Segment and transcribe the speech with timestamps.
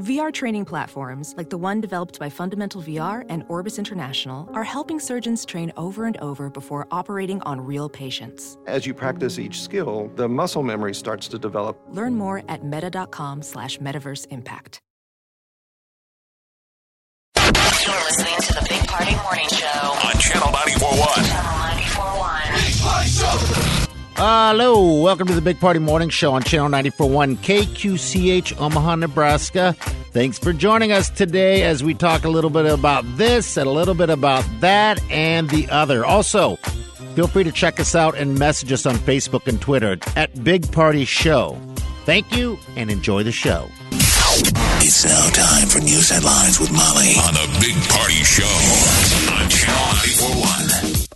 [0.00, 4.98] VR training platforms, like the one developed by Fundamental VR and Orbis International, are helping
[4.98, 8.58] surgeons train over and over before operating on real patients.
[8.66, 11.80] As you practice each skill, the muscle memory starts to develop.
[11.90, 14.80] Learn more at meta.com slash metaverse impact.
[17.86, 21.24] You're listening to the Big Party Morning Show on Channel 941.
[21.24, 21.73] Channel 941.
[24.16, 29.72] Hello, welcome to the Big Party Morning Show on Channel 941 KQCH, Omaha, Nebraska.
[30.12, 33.70] Thanks for joining us today as we talk a little bit about this and a
[33.72, 36.04] little bit about that and the other.
[36.04, 36.54] Also,
[37.16, 40.70] feel free to check us out and message us on Facebook and Twitter at Big
[40.70, 41.58] Party Show.
[42.04, 43.68] Thank you and enjoy the show.
[44.78, 48.44] It's now time for news headlines with Molly on the Big Party Show
[49.34, 49.82] on Channel
[50.38, 50.63] 941.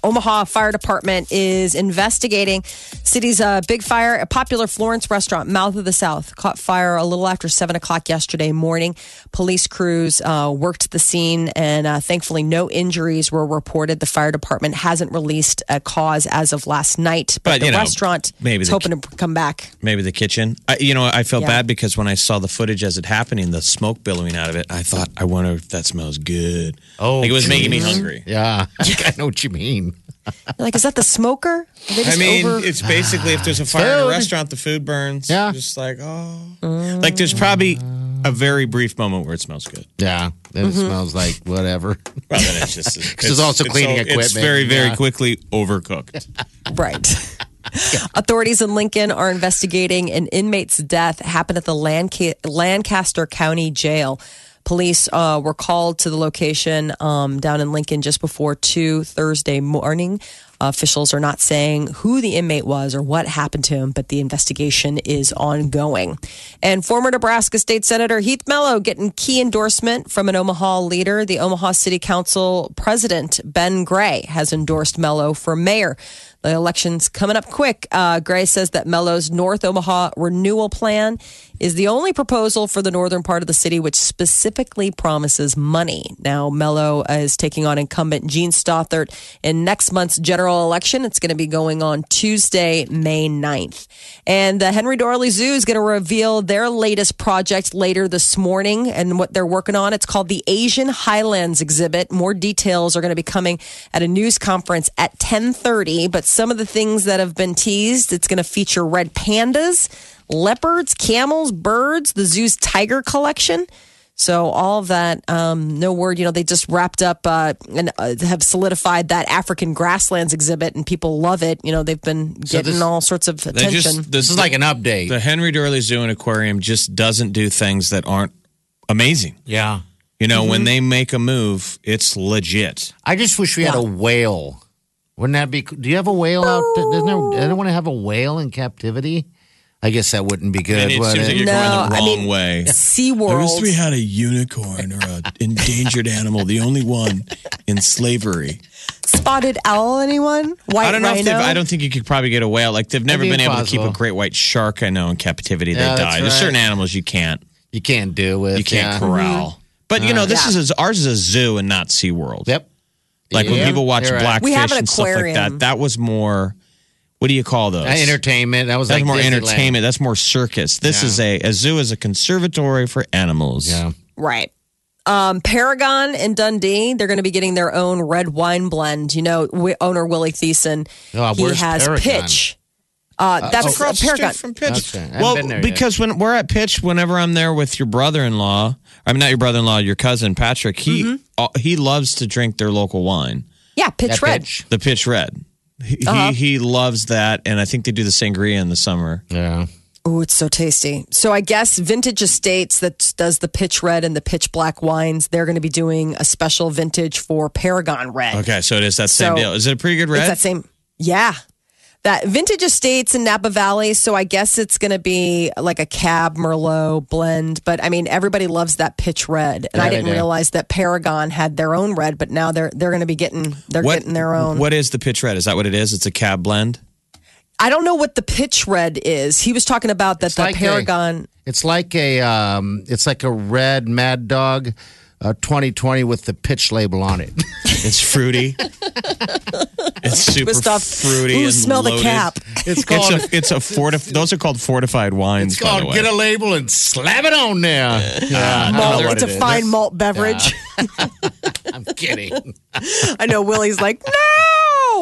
[0.02, 4.16] Omaha Fire Department is investigating city's uh, big fire.
[4.16, 8.08] A popular Florence restaurant, Mouth of the South, caught fire a little after seven o'clock
[8.08, 8.94] yesterday morning.
[9.32, 14.00] Police crews uh, worked the scene, and uh, thankfully, no injuries were reported.
[14.00, 17.72] The fire department hasn't released a cause as of last night, but, But, the you
[17.72, 19.70] know, restaurant maybe is the- hoping to come back.
[19.82, 20.56] maybe the kitchen.
[20.68, 21.48] I, you know, I felt Yeah.
[21.48, 24.56] bad because when I saw the footage as it happening, the smoke billowing out of
[24.56, 26.80] it, I thought, I wonder if that smells good.
[26.98, 28.22] Oh, like it was making me hungry.
[28.26, 29.94] Yeah, I know what you mean.
[30.58, 31.66] You're like, is that the smoker?
[31.90, 34.08] I mean, over- it's basically if there's a fire in a Food.
[34.10, 35.28] restaurant, the food burns.
[35.30, 35.52] Yeah.
[35.52, 37.78] just like oh, like there's probably
[38.24, 39.86] a very brief moment where it smells good.
[39.98, 40.80] Yeah, then it mm-hmm.
[40.86, 41.98] smells like whatever.
[42.30, 44.34] Well, then it's just there's also cleaning It's equipment.
[44.44, 44.96] very, very Yeah.
[44.96, 46.26] quickly overcooked.
[46.74, 47.36] Right.
[48.14, 54.20] Authorities in Lincoln are investigating an inmate's death happened at the Lanca- Lancaster County Jail.
[54.68, 59.60] Police uh, were called to the location um, down in Lincoln just before 2 Thursday
[59.60, 60.20] morning.
[60.60, 64.20] officials are not saying who the inmate was or what happened to him, but the
[64.20, 66.18] investigation is ongoing.
[66.62, 71.24] And former Nebraska State Senator Heath Mello getting key endorsement from an Omaha leader.
[71.24, 75.96] The Omaha City Council President Ben Gray has endorsed Mello for mayor.
[76.42, 77.88] The election's coming up quick.
[77.90, 81.18] Uh, Gray says that Mello's North Omaha renewal plan
[81.58, 86.04] is the only proposal for the northern part of the city which specifically promises money.
[86.20, 89.12] Now, Mello is taking on incumbent Jean Stothert
[89.42, 91.04] in next month's general election.
[91.04, 93.88] It's going to be going on Tuesday, May 9th.
[94.24, 98.88] And the Henry Doorly Zoo is going to reveal their latest project later this morning
[98.88, 99.92] and what they're working on.
[99.92, 102.12] It's called the Asian Highlands exhibit.
[102.12, 103.58] More details are going to be coming
[103.92, 108.12] at a news conference at 1030, but some of the things that have been teased,
[108.12, 109.88] it's going to feature red pandas,
[110.28, 113.66] leopards, camels, birds, the zoo's tiger collection.
[114.20, 116.18] So all of that, um, no word.
[116.18, 120.74] You know, they just wrapped up uh, and uh, have solidified that African grasslands exhibit,
[120.74, 121.60] and people love it.
[121.62, 123.70] You know, they've been getting this- all sorts of attention.
[123.70, 125.08] just This is like an update.
[125.08, 128.32] the Henry Doorly Zoo and Aquarium just doesn't do things that aren't
[128.88, 129.36] amazing.
[129.44, 129.80] yeah.
[130.20, 130.50] You know, Mm-hmm.
[130.50, 132.92] when they make a move, it's legit.
[133.04, 134.60] I just wish we had a whale.
[135.18, 135.62] Wouldn't that be?
[135.62, 136.62] Do you have a whale out?
[136.76, 136.84] there?
[136.92, 137.16] Doesn't there,
[137.66, 139.26] to have a whale in captivity?
[139.82, 140.78] I guess that wouldn't be good.
[140.78, 141.38] And it would seems like it?
[141.38, 142.64] you're No, going the I wrong mean, way.
[142.68, 143.74] SeaWorld.
[143.74, 147.24] had a unicorn or an endangered animal, the only one
[147.66, 148.60] in slavery.
[149.06, 150.54] Spotted owl, anyone?
[150.66, 151.22] White I don't know rhino?
[151.24, 152.72] they've, I don't think you could probably get a whale.
[152.72, 154.82] Like they've never That'd be been able to keep a great white shark.
[154.84, 156.20] I know in captivity Yeah, they that's die.
[156.20, 157.42] There's certain animals you can't
[157.72, 158.56] you can't do with.
[158.58, 158.98] you can't yeah.
[159.00, 159.50] corral.
[159.50, 159.60] Mm-hmm.
[159.88, 160.60] But you uh, know this Yeah.
[160.60, 162.46] is a, ours is a zoo and not SeaWorld.
[162.46, 162.70] Yep.
[163.30, 164.22] Like when people watch you're right.
[164.22, 165.58] Blackfish We have an and stuff like that.
[165.60, 166.54] That was more.
[167.18, 167.84] What do you call those?
[167.84, 168.68] Uh, entertainment.
[168.68, 169.24] That was That's like more Disneyland.
[169.32, 169.82] entertainment.
[169.82, 170.78] That's more circus.
[170.78, 171.06] This Yeah.
[171.08, 173.68] is a a zoo is a conservatory for animals.
[173.68, 173.90] Yeah.
[174.16, 174.52] Right.
[175.04, 179.14] Um, Paragon and Dundee, they're going to be getting their own red wine blend.
[179.14, 181.98] You know, wi- owner Willie Theisen, Oh, he has Paragon?
[182.22, 182.58] Pitch.
[183.18, 184.32] Uh, that's across the Paragon.
[184.34, 184.94] from Pitch.
[184.94, 185.10] Okay.
[185.18, 185.62] Well, been yet.
[185.62, 188.76] because when we're at Pitch, whenever I'm there with your brother-in-law,
[189.08, 191.16] I mean not your brother-in-law, your cousin Patrick, he Mm-hmm.
[191.38, 194.40] uh, he loves to drink their local wine, yeah, Pitch That Red.
[194.42, 194.66] pitch.
[194.68, 195.44] the Pitch Red.
[195.82, 196.32] He, Uh-huh.
[196.32, 199.24] he he loves that, and I think they do the sangria in the summer.
[199.30, 199.66] Yeah.
[200.04, 201.04] Oh, it's so tasty.
[201.10, 205.28] So I guess Vintage Estates that does the Pitch Red and the Pitch Black wines,
[205.28, 208.36] they're going to be doing a special vintage for Paragon Red.
[208.36, 209.52] Okay, so it is that same So- deal.
[209.54, 210.30] Is it a pretty good It's red?
[210.30, 210.64] that same.
[210.98, 211.34] Yeah.
[212.04, 213.92] That vintage estates in Napa Valley.
[213.92, 217.62] So I guess it's going to be like a cab Merlot blend.
[217.64, 219.66] But I mean, everybody loves that pitch red.
[219.72, 222.70] And I Yeah, they didn't realize that Paragon had their own red, but now they're
[222.74, 224.58] they're going to be getting they're getting their own.
[224.58, 225.36] What is the Pitch Red?
[225.36, 225.92] Is that what it is?
[225.92, 226.78] It's a cab blend.
[227.58, 229.40] I don't know what the pitch red is.
[229.40, 231.26] He was talking about that It's the like a- Paragon.
[231.44, 234.74] It's like a um, it's like a red Mad Dog
[235.20, 237.32] uh, 2020 with the pitch label on it.
[237.80, 238.56] It's fruity.
[240.02, 240.82] it's super stuff.
[240.82, 241.34] fruity.
[241.42, 242.36] Ooh, and smell the cap.
[242.66, 243.12] It's It's called.
[243.12, 245.52] a it's a fortif- Those are called fortified wines.
[245.52, 246.02] it's by the called way.
[246.02, 248.00] get a label and slap it on there.
[248.22, 249.04] Yeah, I don't know Malt.
[249.04, 249.38] what It's it a is.
[249.38, 250.52] fine malt beverage.
[251.72, 252.32] I'm kidding.
[253.20, 254.12] I know Willie's like, no.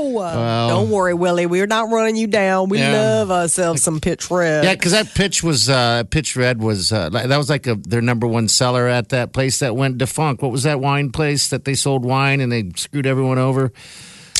[0.02, 1.46] Don't worry, Willie.
[1.46, 2.68] We're not running you down.
[2.68, 2.92] We Yeah.
[2.92, 4.64] love ourselves some pitch red.
[4.64, 7.74] Yeah, because that pitch was uh, pitch red was uh, like- that was like a,
[7.76, 10.42] their number one seller at that place that went defunct.
[10.42, 13.72] What was that wine place that they sold wine and they screwed everyone over?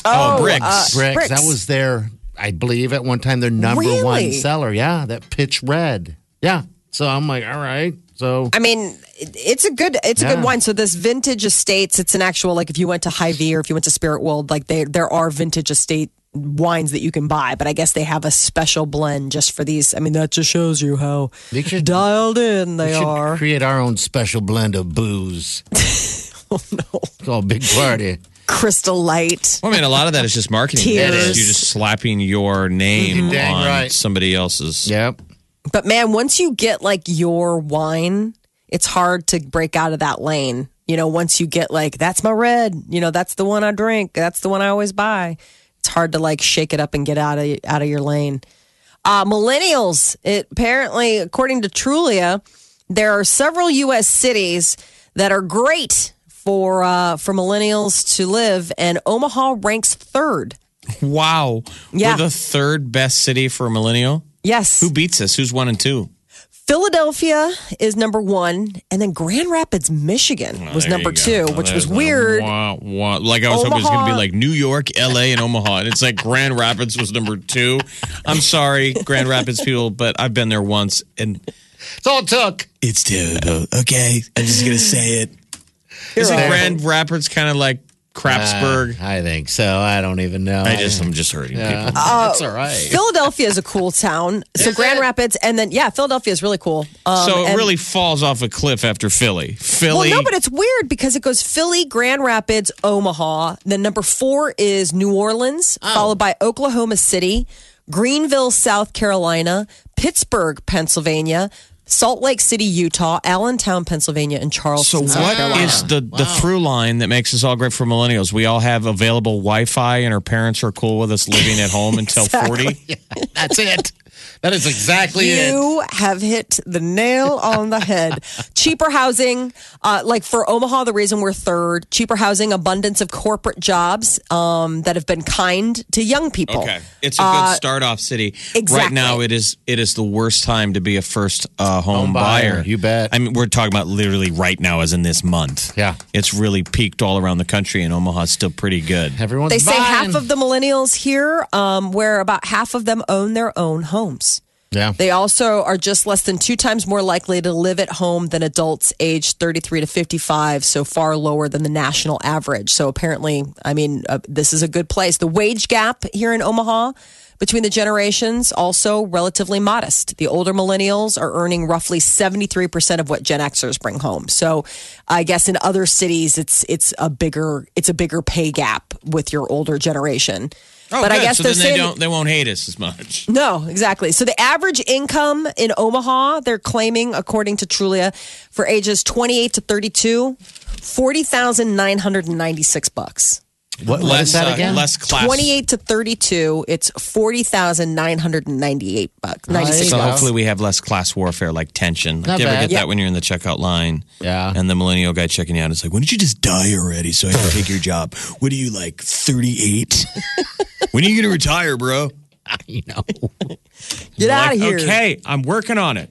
[0.05, 0.61] Oh, Briggs.
[0.63, 1.13] uh, Brix.
[1.15, 1.27] Brix.
[1.29, 4.03] That was their, I believe, at one time their number Really?
[4.03, 4.71] one seller.
[4.71, 6.15] Yeah, that pitch red.
[6.41, 6.63] Yeah.
[6.91, 7.93] So I'm like, all right.
[8.17, 10.61] So I mean, it's a good it's a good wine.
[10.61, 13.69] So this vintage estates, it's an actual like if you went to Hy-Vee or if
[13.69, 17.27] you went to Spirit World, like they there are vintage estate wines that you can
[17.27, 19.93] buy, but I guess they have a special blend just for these.
[19.95, 23.37] I mean, that just shows you how They should- dialed in they we are.
[23.37, 25.63] create our own special blend of booze.
[26.51, 28.17] oh no, It's called Big Party.
[28.47, 29.59] Crystal Light.
[29.61, 30.85] Well, I mean, a lot of that is just marketing.
[30.85, 31.13] Tears.
[31.13, 31.37] It is.
[31.37, 33.33] You're just slapping your name mm-hmm.
[33.33, 33.91] You're on right.
[33.91, 34.89] somebody else's.
[34.89, 35.21] Yep.
[35.71, 38.33] But man, once you get like your wine,
[38.67, 40.69] it's hard to break out of that lane.
[40.87, 43.71] You know, once you get like, that's my red, you know, that's the one I
[43.71, 45.37] drink, that's the one I always buy.
[45.79, 48.41] It's hard to like shake it up and get out of out of your lane.
[49.05, 52.41] Uh, millennials, it apparently, according to Trulia,
[52.89, 54.07] there are several U.S.
[54.07, 54.75] cities
[55.15, 60.55] that are great for uh, for millennials to live, and Omaha ranks third.
[61.01, 61.63] Wow.
[61.91, 62.13] Yeah.
[62.13, 64.23] We're the third best city for a millennial.
[64.47, 65.35] Yes, Who beats us?
[65.35, 66.09] Who's one and two?
[66.67, 71.71] Philadelphia is number one, and then Grand Rapids, Michigan was There number you two, which
[71.71, 72.41] was weird.
[72.43, 73.17] wah, wah.
[73.21, 75.77] Like I was hoping it was going to be like New York, L.A., and Omaha,
[75.79, 77.79] and it's like Grand Rapids was number two.
[78.25, 81.39] I'm sorry, Grand Rapids people, but I've been there once, and
[81.97, 82.67] It's all it took.
[82.81, 83.65] it's terrible.
[83.73, 85.29] Okay, I'm just going to say it.
[86.17, 86.35] Isn't.
[86.35, 87.79] Grand Rapids kind of like
[88.17, 88.99] Crapsburg?
[88.99, 89.77] Uh, I think so.
[89.77, 90.63] I don't even know.
[90.63, 91.91] I just, I'm just hurting people.
[91.91, 92.73] That's all right.
[92.75, 94.43] Philadelphia is a cool town.
[94.55, 96.87] So Grand Rapids, and then yeah, Philadelphia is really cool.
[97.05, 99.53] Um, so it and- really falls off a cliff after Philly.
[99.53, 100.09] Philly.
[100.09, 103.57] Well, no, but it's weird because it goes Philly, Grand Rapids, Omaha.
[103.65, 105.93] Then number four is New Orleans, Oh.
[105.93, 107.47] followed by Oklahoma City,
[107.89, 111.49] Greenville, South Carolina, Pittsburgh, Pennsylvania,
[111.87, 115.63] Salt Lake City, Utah, Allentown, Pennsylvania, and So Charleston, South what Carolina.
[115.63, 118.31] is the the through line that makes us all great for millennials?
[118.33, 121.97] We all have available Wi-Fi, and our parents are cool with us living at home
[121.97, 122.77] until forty.
[123.33, 123.91] That's it.
[124.41, 125.53] That is exactly it.
[125.53, 128.23] You have hit the nail on the head.
[128.55, 133.59] cheaper housing, uh, like for Omaha, the reason we're third, cheaper housing, abundance of corporate
[133.59, 136.61] jobs um, that have been kind to young people.
[136.63, 138.27] Okay, it's a good start off city.
[138.55, 138.77] Exactly.
[138.77, 141.97] Right now, it is it is the worst time to be a first uh, home,
[141.97, 142.63] Home buyer, buyer.
[142.63, 143.09] you bet.
[143.13, 145.77] I mean, we're talking about literally right now, as in this month.
[145.77, 145.95] Yeah.
[146.13, 149.13] it's really peaked all around the country, and Omaha's still pretty good.
[149.19, 153.33] Everyone's They say half of the millennials here, um, where about half of them own
[153.33, 154.41] their own homes.
[154.71, 154.91] Yeah.
[154.91, 158.43] They also are just less than two times more likely to live at home than
[158.43, 162.71] adults aged 33 to 55, so far lower than the national average.
[162.71, 165.17] So apparently, I mean, uh, this is a good place.
[165.17, 166.91] The wage gap here in Omaha
[167.39, 170.17] between the generations also relatively modest.
[170.17, 174.27] The older millennials are earning roughly 73% of what Gen Xers bring home.
[174.27, 174.65] So
[175.07, 179.31] I guess in other cities it's it's a bigger it's a bigger pay gap with
[179.31, 180.49] your older generation.
[180.91, 181.19] Oh, but good.
[181.19, 183.27] I guess so they're saying they don't they won't hate us as much.
[183.29, 184.11] no, exactly.
[184.11, 188.15] So the average income in Omaha, they're claiming, according to Trulia,
[188.51, 193.41] for ages 28 to 32, 40,996 bucks.
[193.85, 194.75] What, what less is that uh, again?
[194.75, 195.25] less class.
[195.25, 199.49] 28 to 32, it's 40,998 bucks.
[199.49, 202.17] 96 So hopefully we have less class warfare like tension.
[202.21, 202.69] Like, Not do you ever bad.
[202.69, 204.03] get that when you're in the checkout line?
[204.19, 204.51] Yeah.
[204.55, 207.11] And the millennial guy checking you out is like, "Why don't you just die already
[207.11, 208.15] so I can take your job?
[208.39, 210.05] What are you like, 38?
[210.91, 212.09] when are you gonna retire, bro?
[212.65, 213.03] you know.
[214.17, 214.77] Get out of Like, here.
[214.79, 216.09] Okay, I'm working on it.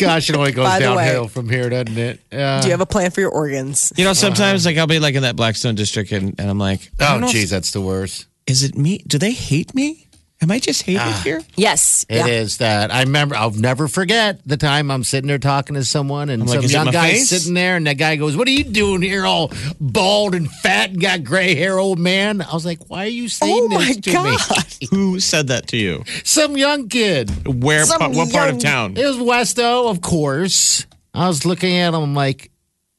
[0.00, 2.20] Gosh, it only goes By the way- downhill from here, doesn't it?
[2.32, 2.60] Yeah.
[2.60, 3.92] Do you have a plan for your organs?
[3.96, 6.90] You know, sometimes like I'll be like in that Blackstone district and, and I'm like,
[7.00, 8.26] oh, I oh, don't know if- geez, that's the worst.
[8.46, 8.98] is it me?
[9.06, 10.06] Do they hate me?
[10.42, 11.20] Am I just hated Ah.
[11.22, 11.42] here?
[11.54, 12.06] Yes.
[12.08, 12.86] It is yeah.
[12.88, 12.94] that.
[12.94, 16.48] I remember, I'll never forget the time I'm sitting there talking to someone and I'm
[16.48, 18.52] some "Is it young my guy face?" sitting there, and that guy goes, What are
[18.52, 22.40] you doing here, all bald and fat and got gray hair, old man?
[22.40, 24.48] I was like, Why are you saying Oh this my to God.
[24.80, 24.86] me?
[24.90, 26.04] Who said that to you?
[26.24, 27.30] some young kid.
[27.62, 27.84] Where?
[27.84, 28.96] Some pa- what part of town?
[28.96, 30.86] It was Westo, of course.
[31.12, 32.50] I was looking at him, I'm like,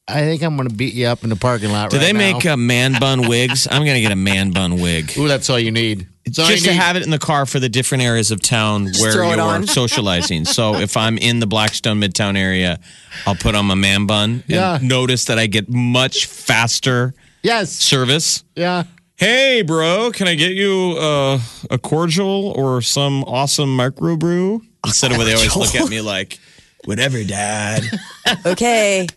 [0.07, 1.89] I think I'm going to beat you up in the parking lot.
[1.91, 2.19] Do right they now.
[2.19, 3.67] make uh, man bun wigs?
[3.69, 5.13] I'm going to get a man bun wig.
[5.17, 6.07] Ooh, that's all you need.
[6.25, 6.81] It's all Just you to need.
[6.81, 9.65] have it in the car for the different areas of town where you're on.
[9.67, 10.45] socializing.
[10.45, 12.79] So if I'm in the Blackstone Midtown area,
[13.25, 14.79] I'll put on my man bun and Yeah.
[14.81, 17.71] notice that I get much faster Yes.
[17.71, 18.43] service.
[18.55, 18.83] Yeah.
[19.15, 21.39] Hey, bro, can I get you uh,
[21.69, 24.61] a cordial or some awesome microbrew?
[24.85, 26.39] Instead of where they always look at me like,
[26.85, 27.83] whatever, dad.
[28.45, 29.07] Okay.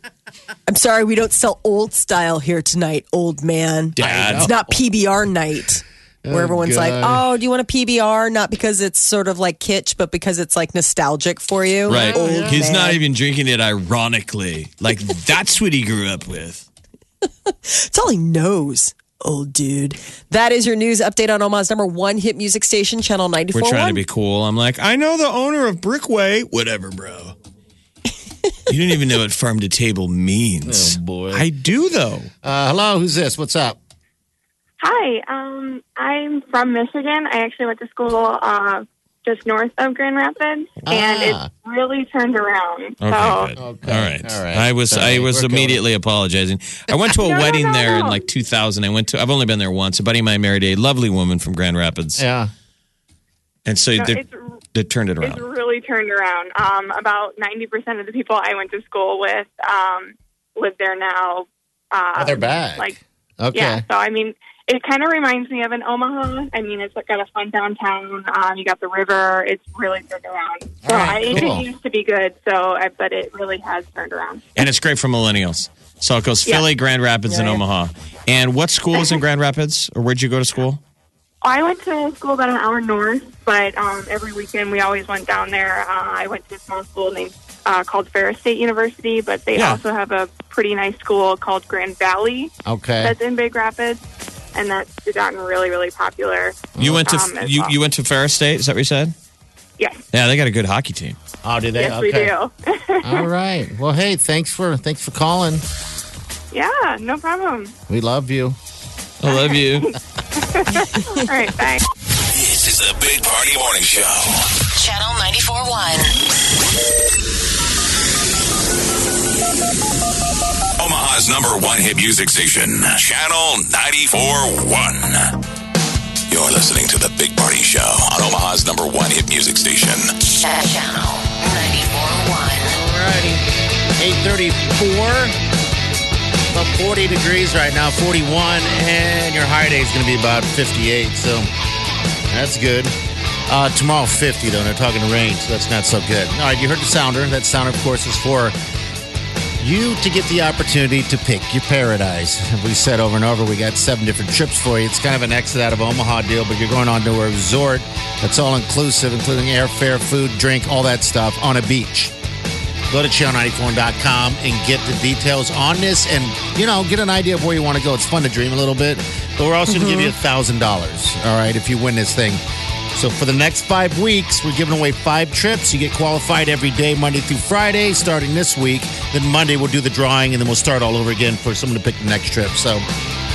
[0.68, 3.90] I'm sorry, we don't sell old style here tonight, old man.
[3.90, 4.36] Dad.
[4.36, 5.84] It's not PBR night.
[6.24, 8.32] Where oh, everyone's like, oh, do you want a PBR?
[8.32, 11.92] Not because it's sort of like kitsch, but because it's like nostalgic for you.
[11.92, 12.16] Right.
[12.16, 14.68] Old He's not even drinking it ironically.
[14.80, 16.70] Like, that's what he grew up with.
[17.46, 19.96] It's all he knows, old dude.
[20.30, 23.62] That is your news update on Omaha's number one hit music station, Channel 94.
[23.62, 24.44] We're trying to be cool.
[24.44, 26.42] I'm like, I know the owner of Brickway.
[26.42, 27.34] Whatever, bro.
[28.70, 30.96] You don't even know what farm to table means.
[30.98, 31.32] Oh, boy.
[31.32, 32.20] I do, though.
[32.42, 33.36] Uh, hello, who's this?
[33.38, 33.78] What's up?
[34.82, 37.26] Hi, um, I'm from Michigan.
[37.30, 38.84] I actually went to school uh,
[39.24, 41.46] just north of Grand Rapids, and Ah.
[41.46, 42.82] it's really turned around.
[43.00, 43.90] Okay, so, good.
[43.90, 44.32] All right.
[44.32, 44.56] all right.
[44.58, 45.52] I was Sorry, I was we're cool.
[45.52, 46.60] immediately apologizing.
[46.90, 48.84] I went to a No, no, wedding no, there in like 2000.
[48.84, 49.98] I went to I've only been there once.
[50.00, 52.20] A buddy of mine married a lovely woman from Grand Rapids.
[52.22, 52.48] Yeah.
[53.64, 54.26] And so No, it's-
[54.74, 55.50] they turned it it's around.
[55.50, 56.50] really turned around.
[56.60, 60.14] Um, about 90% of the people I went to school with um,
[60.56, 61.46] live there now.
[61.90, 62.78] Uh, Oh, they're back.
[62.78, 63.00] Like,
[63.40, 63.58] Okay.
[63.58, 63.80] yeah.
[63.90, 64.34] So, I mean,
[64.68, 66.46] it kind of reminds me of an Omaha.
[66.52, 68.24] I mean, it's got a fun downtown.
[68.34, 69.44] Um, you got the river.
[69.46, 70.62] It's really turned around.
[70.62, 71.60] So, All right, I, cool.
[71.60, 72.34] it used to be good.
[72.48, 74.42] So, I, but it really has turned around.
[74.56, 75.68] And it's great for millennials.
[76.00, 76.56] So it goes Yeah.
[76.58, 77.62] Philly, Grand Rapids, and Yeah, yeah.
[77.64, 77.86] Omaha.
[78.26, 79.90] And what school is in Grand Rapids?
[79.94, 80.78] Or where'd you go to school?
[81.44, 85.26] I went to school about an hour north, but um, every weekend we always went
[85.26, 85.80] down there.
[85.82, 87.34] Uh, I went to a small school named
[87.66, 89.70] uh, called Ferris State University, but they Yeah.
[89.72, 93.02] also have a pretty nice school called Grand Valley Okay.
[93.02, 94.00] that's in Big Rapids,
[94.54, 96.52] and that's gotten really, really popular.
[96.78, 97.70] You went to Um, as you, well.
[97.70, 99.12] you went to Ferris State, is that what you said?
[99.78, 101.16] Yes, Yeah, they got a good hockey team.
[101.44, 101.82] Oh, do they?
[101.82, 102.06] yes, okay.
[102.06, 103.04] we do.
[103.04, 103.68] All right.
[103.78, 105.58] Well, hey, thanks for thanks for calling.
[106.52, 107.66] yeah, no problem.
[107.90, 108.54] We love you.
[109.22, 109.92] I love you.
[111.18, 111.78] All right, bye.
[112.30, 114.06] This is the Big Party Morning Show.
[114.78, 115.74] Channel 94.1.
[120.78, 126.30] Omaha's number one hit music station, Channel 94.1.
[126.30, 127.80] You're listening to the Big Party Show
[128.14, 129.98] on Omaha's number one hit music station.
[130.20, 130.93] Channel
[136.78, 138.26] 40 degrees right now, 41,
[138.90, 141.40] and your high day is going to be about 58, so
[142.34, 142.84] that's good.
[143.50, 144.58] Uh, tomorrow, 50, though.
[144.58, 146.26] and They're talking rain, so that's not so good.
[146.34, 147.24] All right, you heard the sounder.
[147.26, 148.50] That sounder, of course, is for
[149.62, 152.40] you to get the opportunity to pick your paradise.
[152.64, 154.86] We said over and over, we got seven different trips for you.
[154.86, 157.26] It's kind of an exit out of Omaha deal, but you're going on to a
[157.26, 157.80] resort
[158.20, 162.12] that's all inclusive, including airfare, food, drink, all that stuff on a beach.
[162.94, 166.22] Go to channel94.com and get the details on this and,
[166.56, 167.92] you know, get an idea of where you want to go.
[167.92, 168.98] It's fun to dream a little bit.
[169.36, 170.60] But we're also going to give you mm-hmm.
[170.60, 172.30] a $1,000, all right, if you win this thing.
[172.94, 175.74] So for the next five weeks, we're giving away five trips.
[175.74, 178.82] You get qualified every day, Monday through Friday, starting this week.
[179.12, 181.76] Then Monday, we'll do the drawing, and then we'll start all over again for someone
[181.76, 182.50] to pick the next trip.
[182.50, 182.78] So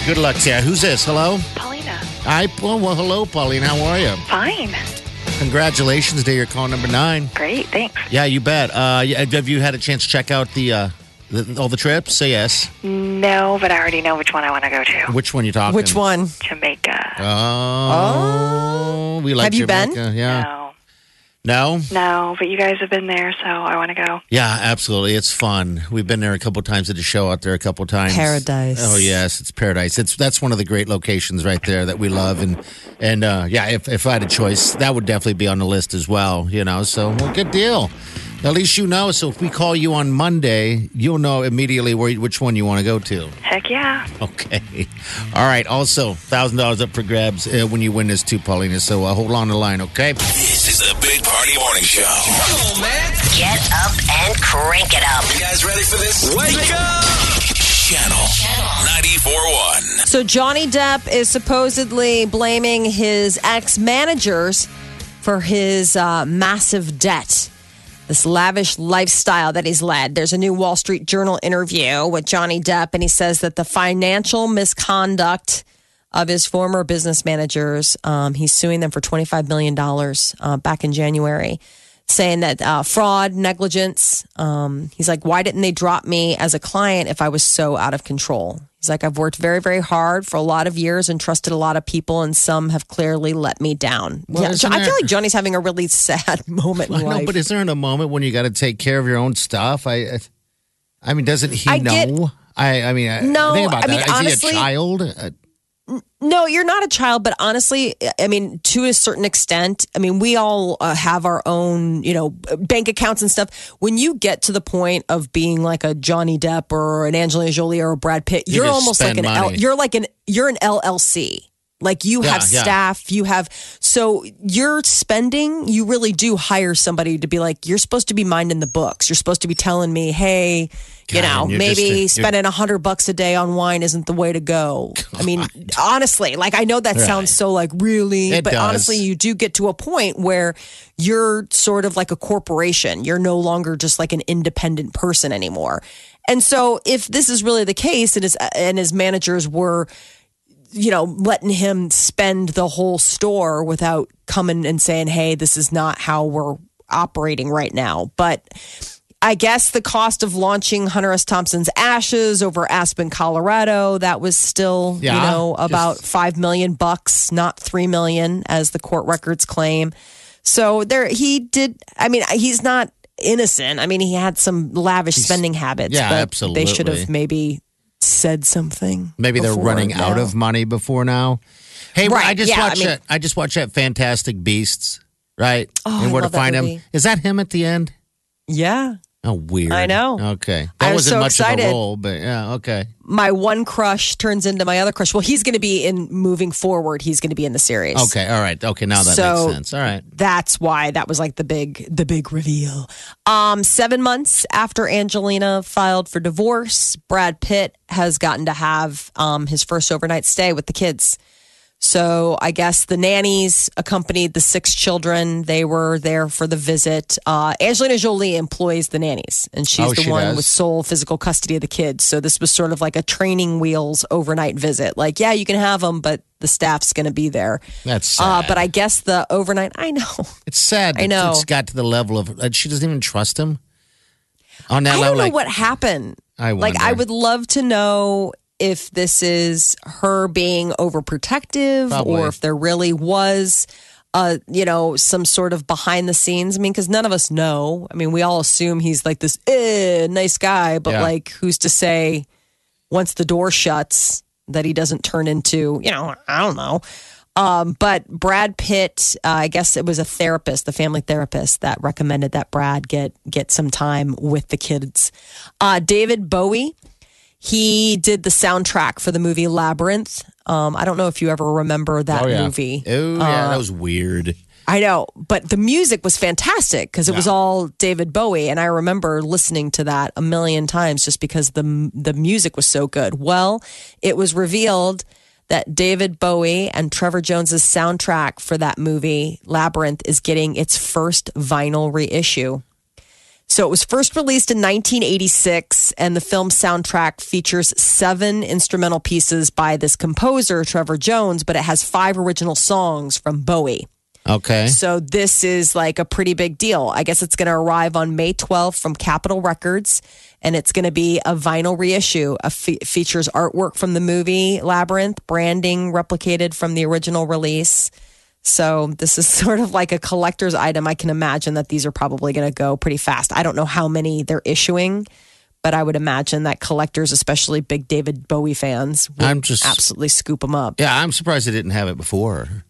[0.06, 0.62] good luck, Sarah.
[0.62, 1.04] Who's this?
[1.04, 1.38] Hello?
[1.56, 2.00] Paulina.
[2.24, 3.64] Hi, well, well, hello, Pauline.
[3.64, 4.16] How are you?
[4.28, 4.99] Fine.
[5.40, 6.36] Congratulations, dear.
[6.36, 7.30] You're call number nine.
[7.34, 7.66] Great.
[7.68, 7.96] Thanks.
[8.12, 8.72] Yeah, you bet.
[8.72, 10.90] Uh, have you had a chance to check out the, uh,
[11.32, 12.14] the all the trips?
[12.16, 12.70] Say yes.
[12.84, 15.12] No, but I already know which one I want to go to.
[15.14, 15.76] Which one you talking?
[15.76, 16.28] Which one?
[16.42, 17.16] Jamaica.
[17.20, 19.94] Oh, we like Have you been?
[19.94, 20.14] Jamaica.
[20.16, 20.42] Yeah.
[20.44, 20.59] No.
[21.46, 21.80] No.
[21.92, 24.20] No, but you guys have been there, so I want to go.
[24.30, 25.16] Yeah, absolutely.
[25.16, 25.84] It's fun.
[25.90, 28.14] We've been there a couple times at the show out there a couple times.
[28.14, 28.80] Paradise.
[28.82, 29.98] Oh yes, it's paradise.
[29.98, 32.62] It's that's one of the great locations right there that we love and
[33.00, 35.66] and uh, yeah, if if I had a choice, that would definitely be on the
[35.66, 36.50] list as well.
[36.50, 37.90] You know, so well, good deal.
[38.44, 39.12] At least you know.
[39.12, 42.80] So if we call you on Monday, you'll know immediately where which one you want
[42.80, 43.28] to go to.
[43.42, 44.08] Heck yeah.
[44.22, 44.88] Okay.
[45.36, 45.68] All right.
[45.68, 48.80] Also, thousand dollars up for grabs uh, when you win this too, Paulina.
[48.80, 50.14] So uh, hold on the line, okay?
[50.14, 52.02] This is the Big Party Morning Show.
[53.38, 53.92] Get up
[54.26, 55.24] and crank it up.
[55.34, 56.34] You guys ready for this?
[56.36, 57.04] Wake up!
[57.90, 60.08] Channel 94.1.
[60.08, 64.68] So Johnny Depp is supposedly blaming his ex managers
[65.22, 67.50] for his uh, massive debt.
[68.10, 70.16] This lavish lifestyle that he's led.
[70.16, 73.64] There's a new Wall Street Journal interview with Johnny Depp, and he says that the
[73.64, 75.64] financial misconduct
[76.12, 80.92] of his former business managers, um, he's suing them for $25 million uh, back in
[80.92, 81.60] January.
[82.10, 84.26] Saying that uh, fraud, negligence.
[84.36, 87.78] Um, he's like, why didn't they drop me as a client if I was so
[87.78, 88.60] out of control?
[88.80, 91.56] He's like, I've worked very, very hard for a lot of years and trusted a
[91.58, 94.24] lot of people, and some have clearly let me down.
[94.30, 97.26] Well, yeah, I feel like Johnny's having a really sad moment in I know, life.
[97.26, 99.36] but is there in a moment when you got to take care of your own
[99.36, 99.86] stuff?
[99.86, 100.20] I, I,
[101.02, 101.92] I mean, doesn't he I know?
[101.92, 103.90] get- I, I mean, I- No, think about I that.
[103.90, 105.02] mean, Is honestly- he a child?
[106.22, 110.20] No, you're not a child, but honestly, I mean, to a certain extent, I mean,
[110.20, 113.70] we all uh, have our own, you know, bank accounts and stuff.
[113.80, 117.52] When you get to the point of being like a Johnny Depp or an Angelina
[117.52, 120.50] Jolie or a Brad Pitt, You you're almost like an L, you're like an you're
[120.50, 121.46] an LLC.
[121.82, 122.62] Like you Yeah, have yeah.
[122.62, 123.48] staff, you have
[123.80, 125.70] so you're spending.
[125.70, 129.10] You really do hire somebody to be like, you're supposed to be minding the books.
[129.10, 130.70] You're supposed to be telling me, hey,
[131.12, 134.14] you God, know, maybe just spending a hundred bucks a day on wine isn't the
[134.14, 134.94] way to go.
[135.18, 135.46] I mean,
[135.80, 137.06] honestly, like I know that Right.
[137.06, 138.60] sounds so like really, It but does.
[138.62, 140.54] honestly, you do get to a point where
[140.98, 143.04] you're sort of like a corporation.
[143.06, 145.82] You're no longer just like an independent person anymore.
[146.28, 149.88] And so, if this is really the case, and his and his managers were,
[150.72, 155.72] you know, letting him spend the whole store without coming and saying, "Hey, this is
[155.72, 156.56] not how we're
[156.90, 158.44] operating right now," but.
[159.22, 161.26] I guess the cost of launching Hunter S.
[161.26, 166.74] Thompson's Ashes over Aspen, Colorado, that was still, Yeah, you know, just- about five million
[166.74, 169.92] bucks, not three million, as the court records claim.
[170.42, 171.78] So there, he did.
[171.98, 173.82] I mean, he's not innocent.
[173.82, 175.94] I mean, he had some lavish spending habits.
[175.94, 177.60] yeah, but They should have maybe
[178.00, 179.12] said something.
[179.18, 181.42] maybe they're running out of money before now.
[181.94, 183.02] Hey, Right, I just yeah, I watched mean- that.
[183.10, 185.02] I just watched that Fantastic Beasts.
[185.38, 186.82] Right, Oh, and where to find him?
[186.94, 187.92] Is that him at the end?
[188.48, 188.96] Yeah.
[189.26, 189.74] Oh, weird.
[189.74, 190.18] I know.
[190.34, 192.86] Okay, that I was wasn't so much of a role, but yeah, okay.
[193.04, 195.14] My one crush turns into my other crush.
[195.14, 197.02] Well, he's going to be in moving forward.
[197.02, 198.02] He's going to be in the series.
[198.04, 198.64] Okay, all right.
[198.64, 199.74] Okay, now that So- makes sense.
[199.74, 200.04] All right.
[200.16, 202.90] that's why that was like the big the big reveal
[203.26, 209.48] um seven months after angelina filed for divorce brad pitt has gotten to have um
[209.48, 211.18] his first overnight stay with the kids
[211.82, 217.18] so i guess the nannies accompanied the six children they were there for the visit
[217.26, 220.36] uh angelina jolie employs the nannies and she's Oh, the she one does?
[220.36, 223.60] with sole physical custody of the kids so this was sort of like a training
[223.62, 227.30] wheels overnight visit like yeah you can have them but the staff's going to be
[227.30, 228.48] there That's uh, sad.
[228.48, 230.06] but I guess the overnight, I know.
[230.48, 230.96] It's sad.
[230.98, 231.32] I know.
[231.32, 233.60] It's got to the level of uh, she doesn't even trust him.
[234.70, 236.16] On that I level, don't know like, what happened.
[236.38, 242.14] I like I would love to know if this is her being overprotective Probably.
[242.22, 243.68] or if there really was
[244.14, 247.30] uh you know some sort of behind the scenes i mean because none of us
[247.32, 251.02] know i mean we all assume he's like this eh, nice guy but Yeah.
[251.02, 252.26] like who's to say
[252.90, 256.82] once the door shuts that he doesn't turn into you know i don't know
[257.36, 261.78] um, but Brad Pitt, uh, I guess it was a therapist, the family therapist, that
[261.80, 265.14] recommended that Brad get get some time with the kids.
[265.62, 266.76] Uh, David Bowie,
[267.40, 270.24] he did the soundtrack for the movie Labyrinth.
[270.46, 272.84] Um, I don't know if you ever remember that oh yeah, movie.
[272.86, 274.36] Oh yeah, Uh, that was weird.
[274.68, 278.66] I know, but the music was fantastic because it was all David Bowie, and I
[278.66, 283.20] remember listening to that a million times just because the the music was so good.
[283.20, 283.64] Well,
[284.04, 285.06] it was revealed
[285.48, 291.32] that David Bowie and Trevor Jones's soundtrack for that movie Labyrinth is getting its first
[291.34, 292.62] vinyl reissue.
[293.50, 299.50] So it was first released in 1986, and the film soundtrack features seven instrumental pieces
[299.50, 303.88] by this composer, Trevor Jones, but it has five original songs from Bowie.
[304.28, 306.92] Okay, So this is like a pretty big deal.
[306.94, 310.04] I guess it's going to arrive on May 12th from Capitol Records,
[310.44, 312.36] and it's going to be a vinyl reissue.
[312.44, 317.90] A fe- features artwork from the movie Labyrinth, branding replicated from the original release.
[318.50, 320.88] So this is sort of like a collector's item.
[320.88, 323.36] I can imagine that these are probably going to go pretty fast.
[323.36, 325.06] I don't know how many they're issuing,
[325.62, 330.08] but I would imagine that collectors, especially big David Bowie fans, would I'm just- absolutely
[330.10, 330.80] scoop them up.
[330.80, 332.66] yeah, I'm surprised they didn't have it before.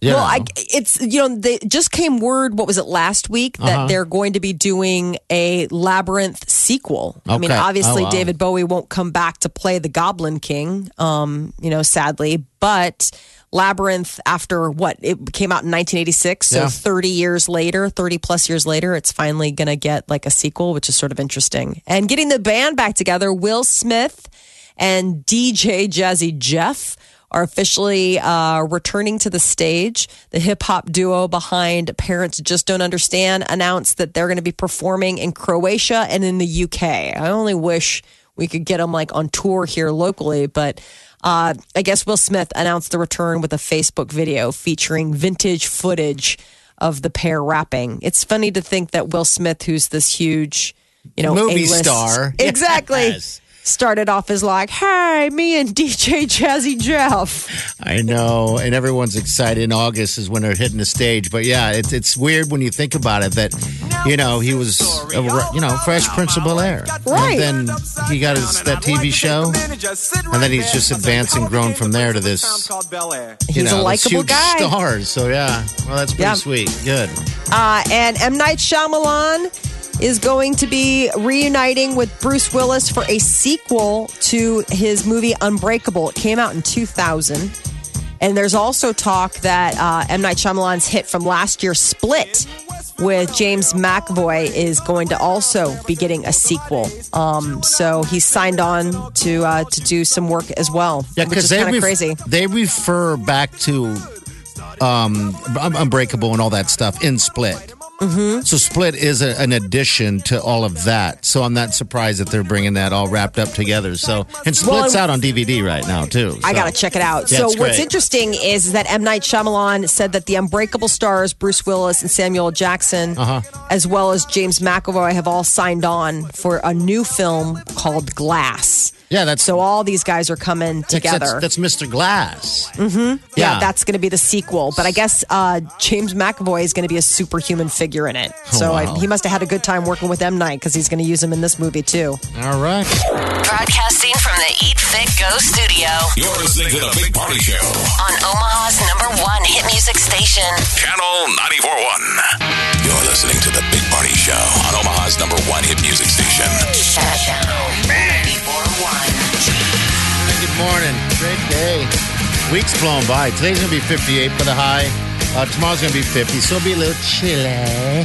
[0.00, 0.18] You well.
[0.24, 2.58] I, it's you know they just came word.
[2.58, 3.86] What was it last week that Uh-huh.
[3.86, 7.20] they're going to be doing a labyrinth sequel?
[7.26, 8.10] I mean, obviously Oh, wow.
[8.10, 10.88] David Bowie won't come back to play the Goblin King.
[10.98, 13.10] Um, you know, sadly, but
[13.52, 16.68] Labyrinth after what it came out in 1986, so Yeah.
[16.68, 20.72] 30 years later, 30 plus years later, it's finally going to get like a sequel,
[20.72, 21.82] which is sort of interesting.
[21.86, 24.28] And getting the band back together, Will Smith
[24.76, 26.96] and DJ Jazzy Jeff
[27.30, 30.08] are officially uh, returning to the stage.
[30.30, 34.52] The hip hop duo behind Parents Just Don't Understand announced that they're going to be
[34.52, 36.82] performing in Croatia and in the UK.
[36.82, 38.02] I only wish
[38.36, 40.80] we could get them like on tour here locally, but
[41.22, 46.38] uh, I guess Will Smith announced the return with a Facebook video featuring vintage footage
[46.78, 47.98] of the pair rapping.
[48.02, 50.74] It's funny to think that Will Smith, who's this huge,
[51.16, 52.34] you know, Movie A-list- star.
[52.38, 53.40] exactly, Yes.
[53.62, 59.62] Started off as like, "Hey, me and DJ Jazzy Jeff." I know, and everyone's excited.
[59.62, 61.30] In August is when they're hitting the stage.
[61.30, 63.52] But yeah, it's it's weird when you think about it that
[64.06, 64.80] you know he was
[65.14, 67.38] a, you know Fresh Prince of Bel Air, Right.
[67.40, 67.76] And then
[68.08, 69.44] he got his that TV show,
[70.32, 72.68] and then he's just advanced and grown from there to this.
[73.48, 74.56] He's you know, a this likable huge guy.
[74.58, 75.08] Stars.
[75.08, 76.34] So yeah, well that's pretty Yeah.
[76.34, 76.80] sweet.
[76.84, 77.10] Good.
[77.52, 78.36] Uh, and M.
[78.36, 79.50] Night Shyamalan
[80.02, 86.10] is going to be reuniting with Bruce Willis for a sequel to his movie Unbreakable.
[86.10, 87.50] It came out in 2000.
[88.22, 90.20] And there's also talk that uh, M.
[90.20, 92.46] Night Shyamalan's hit from last year, Split,
[92.98, 96.86] with James McAvoy, is going to also be getting a sequel.
[97.14, 101.38] Um, so he's signed on to uh, to do some work as well, Yeah, which
[101.38, 102.14] is they kind of ref- crazy.
[102.26, 103.96] They refer back to
[104.82, 107.72] um, Unbreakable and all that stuff in Split.
[108.00, 108.40] Mm-hmm.
[108.42, 111.24] So Split is a, an addition to all of that.
[111.24, 113.96] So I'm not surprised that they're bringing that all wrapped up together.
[113.96, 116.38] So and Split's Well, out on DVD right now too.
[116.42, 117.30] I got to check it out.
[117.30, 121.66] Yeah, so what's interesting is that M Night Shyamalan said that the Unbreakable stars Bruce
[121.66, 123.42] Willis and Samuel Jackson, Uh-huh.
[123.70, 128.92] as well as James McAvoy, have all signed on for a new film called Glass.
[129.10, 131.40] Yeah, that's So all these guys are coming together.
[131.40, 131.90] that's, that's Mr.
[131.90, 132.70] Glass.
[132.78, 133.58] yeah, yeah.
[133.58, 134.72] that's going to be the sequel.
[134.76, 138.30] But I guess uh, James McAvoy is going to be a superhuman figure in it.
[138.52, 138.94] So I, wow.
[138.94, 141.04] he must have had a good time working with M Night because he's going to
[141.04, 142.14] use him in this movie too.
[142.38, 142.86] All right.
[143.50, 148.14] Broadcasting from the Eat Fit Go studio You're listening to the Big Party Show, on
[148.22, 150.46] Omaha's number one hit music station.
[150.78, 152.09] Channel 94.1.
[162.52, 163.30] Week's blown by.
[163.30, 164.90] Today's going to be 58 for the high.
[165.38, 167.44] Uh, tomorrow's going to be 50, so it'll be a little chilly.
[167.44, 168.02] Yeah,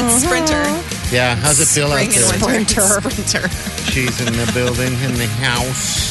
[0.00, 0.64] it's Sprinter.
[1.14, 2.64] Yeah, how's it feel out Spring and there?
[2.64, 2.80] Sprinter.
[3.04, 3.48] Sprinter.
[3.92, 6.03] She's in the building, in the house.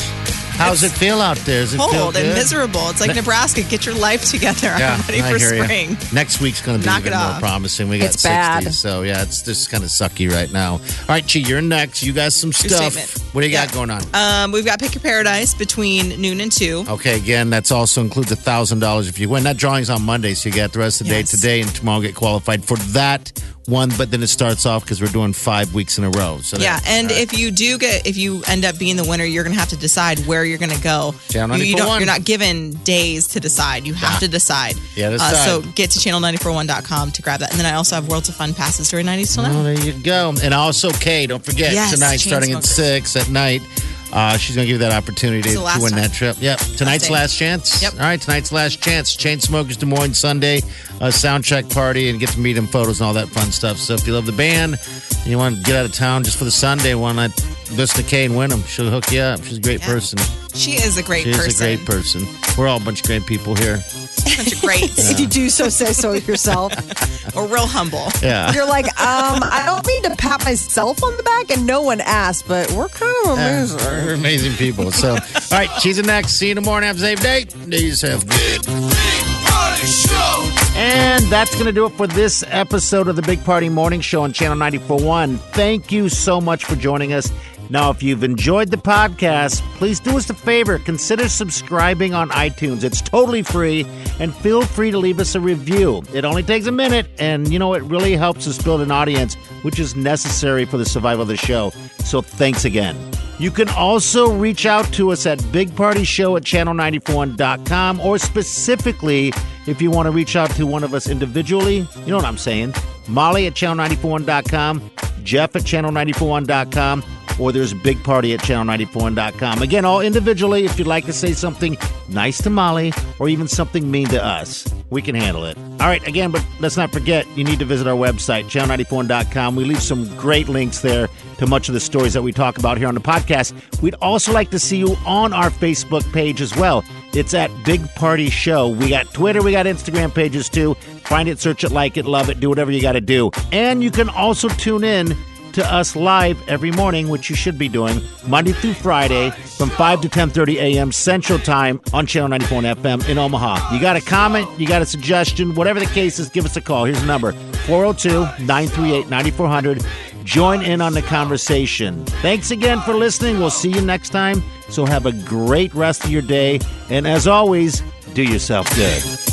[0.63, 1.61] How's it feel out there?
[1.61, 2.25] Does it feel Cold good?
[2.25, 2.89] and miserable.
[2.89, 3.63] It's like Ne- Nebraska.
[3.63, 4.67] Get your life together.
[4.77, 5.63] Yeah, I'm ready I for hear ya.
[5.63, 5.97] spring.
[6.13, 7.89] Next week's going to be Knock even it more promising.
[7.89, 8.73] We got It's 60, bad.
[8.73, 10.73] so yeah, it's just kind of sucky right now.
[10.73, 12.03] All right, Chi, you're next.
[12.03, 13.17] You got some stuff.
[13.33, 14.01] What do you got going on?
[14.13, 16.85] Um, we've got Pick Your Paradise between noon and two.
[16.87, 19.43] Okay, again, that's also includes a thousand dollars if you win.
[19.43, 21.31] That drawing's on Monday, so you got the rest of the Yes.
[21.31, 23.31] day today and tomorrow get qualified for that
[23.65, 23.91] one.
[23.97, 26.39] But then it starts off because we're doing five weeks in a row.
[26.41, 27.19] So Yeah, and right.
[27.19, 29.69] if you do get, if you end up being the winner, you're going to have
[29.69, 31.15] to decide where you're going to go.
[31.29, 31.97] Channel You, you 94.1.
[31.99, 33.85] you're not given days to decide.
[33.85, 34.75] You have to decide.
[34.95, 35.45] Yeah, Uh, decide.
[35.45, 37.51] so get to channel941.com to grab that.
[37.51, 39.59] And then I also have Worlds of Fun passes during 90s till now.
[39.59, 40.33] Oh, there you go.
[40.43, 43.61] And also, Kay, don't forget Yes, tonight, starting at six at night.
[44.13, 46.01] Uh, she's going to give you that opportunity to win time.
[46.01, 46.37] that trip.
[46.39, 46.59] Yep.
[46.77, 47.13] Tonight's day.
[47.13, 47.81] last chance.
[47.81, 47.93] Yep.
[47.93, 48.21] All right.
[48.21, 49.15] Tonight's last chance.
[49.17, 50.61] Chainsmokers Des Moines Sunday,
[51.01, 53.77] a sound check party, and get to meet them, photos, and all that fun stuff.
[53.77, 54.77] So if you love the band
[55.17, 57.31] and you want to get out of town just for the Sunday, why not
[57.71, 58.63] listen to Kay and win them?
[58.63, 59.43] She'll hook you up.
[59.43, 59.87] She's a great Yeah.
[59.87, 60.19] person.
[60.53, 61.65] She is a great She is person.
[61.67, 62.27] a great person.
[62.57, 63.83] We're all a bunch of great people here.
[64.23, 65.09] Bunch of greats.
[65.11, 66.71] If you do so, say so yourself.
[67.35, 68.07] We're real humble.
[68.21, 68.51] Yeah.
[68.53, 71.99] You're like, um, I don't mean to pat myself on the back, and no one
[72.01, 73.77] asked, but we're kind of amazing.
[73.79, 74.91] We're amazing people.
[74.91, 75.19] So, all
[75.51, 76.33] right, she's the next.
[76.33, 76.87] See you in the morning.
[76.87, 77.45] Have a safe day.
[77.45, 78.67] Do yourself good.
[80.75, 84.23] And that's going to do it for this episode of the Big Party Morning Show
[84.23, 85.37] on Channel 94.1.
[85.53, 87.31] Thank you so much for joining us.
[87.73, 90.77] Now, if you've enjoyed the podcast, please do us a favor.
[90.77, 92.83] Consider subscribing on iTunes.
[92.83, 93.83] It's totally free,
[94.19, 96.03] and feel free to leave us a review.
[96.13, 99.33] It only takes a minute, and you know, it really helps us build an audience,
[99.63, 101.71] which is necessary for the survival of the show.
[102.03, 102.95] So, thanks again.
[103.39, 109.33] You can also reach out to us at bigpartyshow at channel941.com or specifically
[109.65, 111.87] if you want to reach out to one of us individually.
[112.01, 112.75] You know what I'm saying.
[113.07, 114.91] Molly at channel941.com,
[115.23, 117.03] Jeff at channel941.com,
[117.39, 119.61] or there's Big Party at channel941.com.
[119.61, 121.77] Again, all individually if you'd like to say something
[122.09, 124.67] nice to Molly or even something mean to us.
[124.89, 125.57] We can handle it.
[125.57, 129.55] All right, again, but let's not forget, you need to visit our website, channel94.com.
[129.55, 132.77] We leave some great links there to much of the stories that we talk about
[132.77, 133.53] here on the podcast.
[133.81, 136.83] We'd also like to see you on our Facebook page as well.
[137.13, 138.69] It's at Big Party Show.
[138.69, 140.75] We got Twitter, we got Instagram pages too.
[141.05, 143.31] Find it, search it, like it, love it, do whatever you got to do.
[143.51, 145.15] And you can also tune in
[145.53, 150.01] to us live every morning, which you should be doing Monday through Friday from 5
[150.01, 150.91] to 10:30 a.m.
[150.91, 153.73] Central Time on Channel 94 FM in Omaha.
[153.73, 156.61] You got a comment, you got a suggestion, whatever the case is, give us a
[156.61, 156.85] call.
[156.85, 157.31] Here's the number:
[157.67, 159.85] 402-938-9400.
[160.23, 162.05] Join in on the conversation.
[162.21, 163.39] Thanks again for listening.
[163.39, 164.43] We'll see you next time.
[164.69, 169.32] So have a great rest of your day, and as always, do yourself good.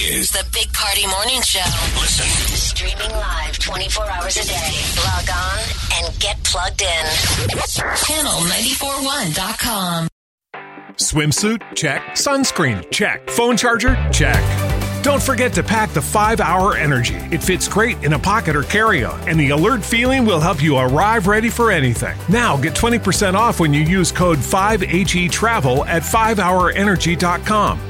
[0.00, 1.60] This, is the Big Party Morning Show.
[2.00, 2.24] Listen.
[2.56, 4.80] Streaming live 24 hours a day.
[5.04, 5.58] Log on
[5.98, 7.04] and get plugged in.
[8.06, 10.08] Channel941.com.
[10.94, 11.60] Swimsuit?
[11.76, 12.00] Check.
[12.12, 12.90] Sunscreen?
[12.90, 13.28] Check.
[13.28, 13.94] Phone charger?
[14.10, 14.42] Check.
[15.02, 17.16] Don't forget to pack the 5 Hour Energy.
[17.30, 20.62] It fits great in a pocket or carry on, and the alert feeling will help
[20.62, 22.16] you arrive ready for anything.
[22.30, 27.89] Now get 20% off when you use code 5HE Travel at 5hourenergy.com.